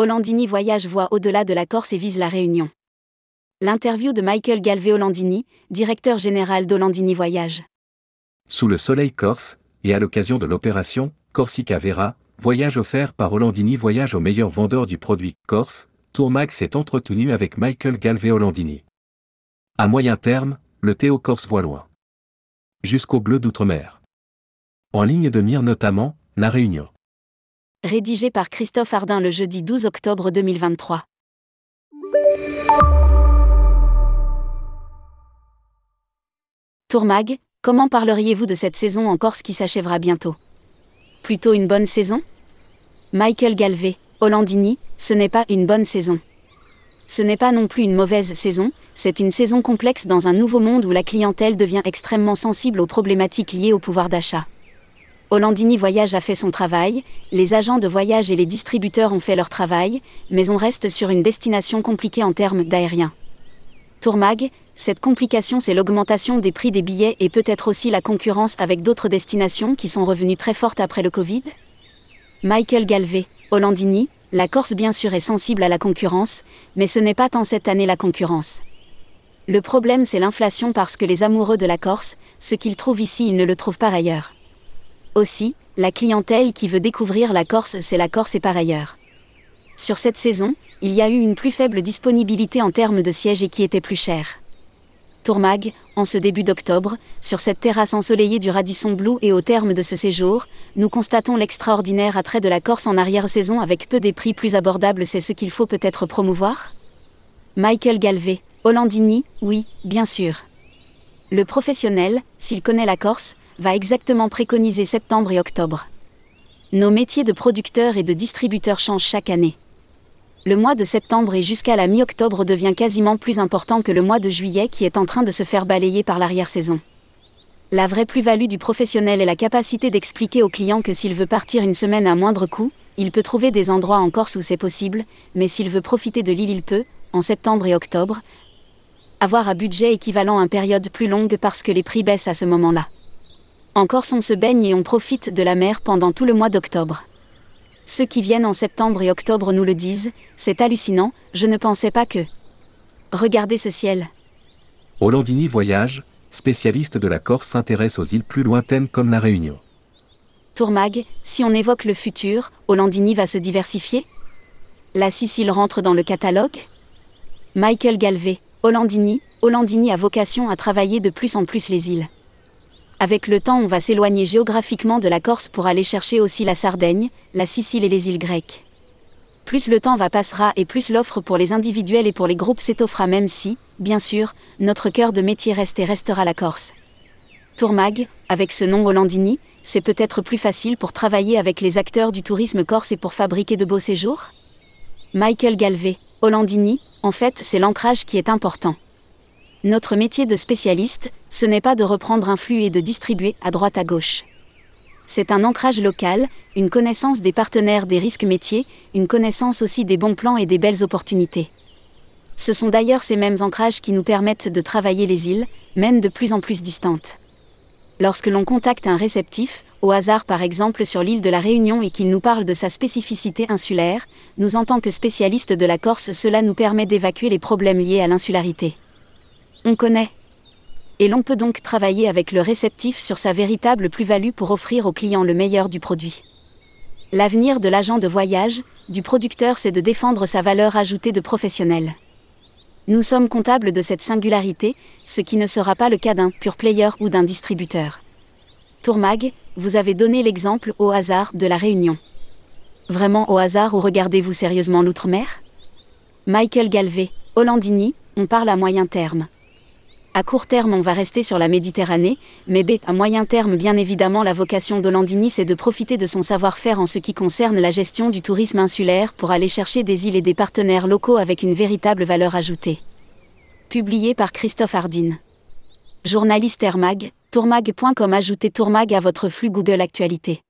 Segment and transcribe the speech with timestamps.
[0.00, 2.70] Hollandini Voyage voit au-delà de la Corse et vise la Réunion.
[3.60, 7.64] L'interview de Michael Galvé Hollandini, directeur général d'Hollandini Voyage.
[8.48, 13.76] Sous le soleil corse, et à l'occasion de l'opération Corsica Vera, voyage offert par Hollandini
[13.76, 18.84] Voyage au meilleur vendeur du produit corse, Tourmax s'est entretenu avec Michael Galvé Hollandini.
[19.76, 21.86] À moyen terme, le Théo Corse voit loin.
[22.82, 24.00] Jusqu'au bleu d'outre-mer.
[24.94, 26.88] En ligne de mire notamment, la Réunion.
[27.82, 31.02] Rédigé par Christophe Ardin le jeudi 12 octobre 2023.
[36.88, 40.36] Tourmag, comment parleriez-vous de cette saison en Corse qui s'achèvera bientôt?
[41.22, 42.20] Plutôt une bonne saison?
[43.14, 46.20] Michael Galvé, Hollandini, ce n'est pas une bonne saison.
[47.06, 50.60] Ce n'est pas non plus une mauvaise saison, c'est une saison complexe dans un nouveau
[50.60, 54.46] monde où la clientèle devient extrêmement sensible aux problématiques liées au pouvoir d'achat.
[55.32, 59.36] Hollandini Voyage a fait son travail, les agents de voyage et les distributeurs ont fait
[59.36, 63.12] leur travail, mais on reste sur une destination compliquée en termes d'aérien.
[64.00, 68.82] Tourmag, cette complication c'est l'augmentation des prix des billets et peut-être aussi la concurrence avec
[68.82, 71.44] d'autres destinations qui sont revenues très fortes après le Covid
[72.42, 76.42] Michael Galvé, Hollandini, la Corse bien sûr est sensible à la concurrence,
[76.74, 78.62] mais ce n'est pas tant cette année la concurrence.
[79.46, 83.28] Le problème c'est l'inflation parce que les amoureux de la Corse, ce qu'ils trouvent ici
[83.28, 84.32] ils ne le trouvent pas ailleurs.
[85.14, 88.96] Aussi, la clientèle qui veut découvrir la Corse c'est la Corse et par ailleurs.
[89.76, 93.42] Sur cette saison, il y a eu une plus faible disponibilité en termes de sièges
[93.42, 94.26] et qui était plus cher.
[95.24, 99.74] Tourmag, en ce début d'octobre, sur cette terrasse ensoleillée du Radisson Blue et au terme
[99.74, 104.12] de ce séjour, nous constatons l'extraordinaire attrait de la Corse en arrière-saison avec peu des
[104.12, 106.72] prix plus abordables, c'est ce qu'il faut peut-être promouvoir?
[107.56, 110.44] Michael Galvé, Hollandini, oui, bien sûr.
[111.30, 115.86] Le professionnel, s'il connaît la Corse, va exactement préconiser septembre et octobre.
[116.72, 119.54] Nos métiers de producteurs et de distributeurs changent chaque année
[120.46, 124.18] le mois de septembre et jusqu'à la mi-octobre devient quasiment plus important que le mois
[124.18, 126.80] de juillet qui est en train de se faire balayer par l'arrière-saison.
[127.72, 131.62] La vraie plus-value du professionnel est la capacité d'expliquer au client que s'il veut partir
[131.62, 135.04] une semaine à moindre coût, il peut trouver des endroits en Corse où c'est possible,
[135.34, 138.20] mais s'il veut profiter de l'île, il peut, en septembre et octobre,
[139.20, 142.34] avoir un budget équivalent à une période plus longue parce que les prix baissent à
[142.34, 142.88] ce moment-là.
[143.74, 146.48] En Corse, on se baigne et on profite de la mer pendant tout le mois
[146.48, 147.04] d'octobre.
[147.86, 151.90] Ceux qui viennent en septembre et octobre nous le disent, c'est hallucinant, je ne pensais
[151.90, 152.24] pas que...
[153.12, 154.08] Regardez ce ciel.
[155.00, 159.58] Hollandini Voyage, spécialiste de la Corse, s'intéresse aux îles plus lointaines comme la Réunion.
[160.54, 164.04] Tourmag, si on évoque le futur, Hollandini va se diversifier
[164.94, 166.58] La Sicile rentre dans le catalogue
[167.54, 172.06] Michael Galvé, Hollandini, Hollandini a vocation à travailler de plus en plus les îles.
[173.02, 176.54] Avec le temps, on va s'éloigner géographiquement de la Corse pour aller chercher aussi la
[176.54, 178.62] Sardaigne, la Sicile et les îles grecques.
[179.46, 182.60] Plus le temps va passera et plus l'offre pour les individuels et pour les groupes
[182.60, 186.74] s'étoffera même si, bien sûr, notre cœur de métier reste et restera la Corse.
[187.56, 192.22] Tourmag, avec ce nom Hollandini, c'est peut-être plus facile pour travailler avec les acteurs du
[192.22, 194.28] tourisme corse et pour fabriquer de beaux séjours?
[195.14, 198.76] Michael Galvé, Hollandini, en fait, c'est l'ancrage qui est important.
[199.62, 203.50] Notre métier de spécialiste, ce n'est pas de reprendre un flux et de distribuer à
[203.50, 204.24] droite à gauche.
[205.06, 208.64] C'est un ancrage local, une connaissance des partenaires des risques métiers,
[208.94, 211.50] une connaissance aussi des bons plans et des belles opportunités.
[212.36, 215.46] Ce sont d'ailleurs ces mêmes ancrages qui nous permettent de travailler les îles,
[215.76, 217.18] même de plus en plus distantes.
[217.98, 221.90] Lorsque l'on contacte un réceptif, au hasard par exemple sur l'île de la Réunion et
[221.90, 224.06] qu'il nous parle de sa spécificité insulaire,
[224.38, 228.00] nous en tant que spécialistes de la Corse cela nous permet d'évacuer les problèmes liés
[228.00, 228.74] à l'insularité.
[229.64, 230.08] On connaît.
[231.00, 234.92] Et l'on peut donc travailler avec le réceptif sur sa véritable plus-value pour offrir au
[234.92, 236.22] client le meilleur du produit.
[237.12, 241.94] L'avenir de l'agent de voyage, du producteur, c'est de défendre sa valeur ajoutée de professionnel.
[242.88, 246.56] Nous sommes comptables de cette singularité, ce qui ne sera pas le cas d'un pur
[246.56, 248.00] player ou d'un distributeur.
[248.82, 251.98] Tourmag, vous avez donné l'exemple au hasard de la Réunion.
[252.88, 255.26] Vraiment au hasard ou regardez-vous sérieusement l'outre-mer?
[256.26, 259.26] Michael Galvé, Hollandini, on parle à moyen terme.
[260.12, 262.18] À court terme, on va rester sur la Méditerranée,
[262.48, 266.06] mais B, à moyen terme, bien évidemment, la vocation de Landini, c'est de profiter de
[266.06, 270.08] son savoir-faire en ce qui concerne la gestion du tourisme insulaire pour aller chercher des
[270.08, 272.80] îles et des partenaires locaux avec une véritable valeur ajoutée.
[273.68, 275.12] Publié par Christophe Hardin.
[276.04, 280.40] Journaliste Airmag, tourmag.com Ajoutez Tourmag à votre flux Google Actualité.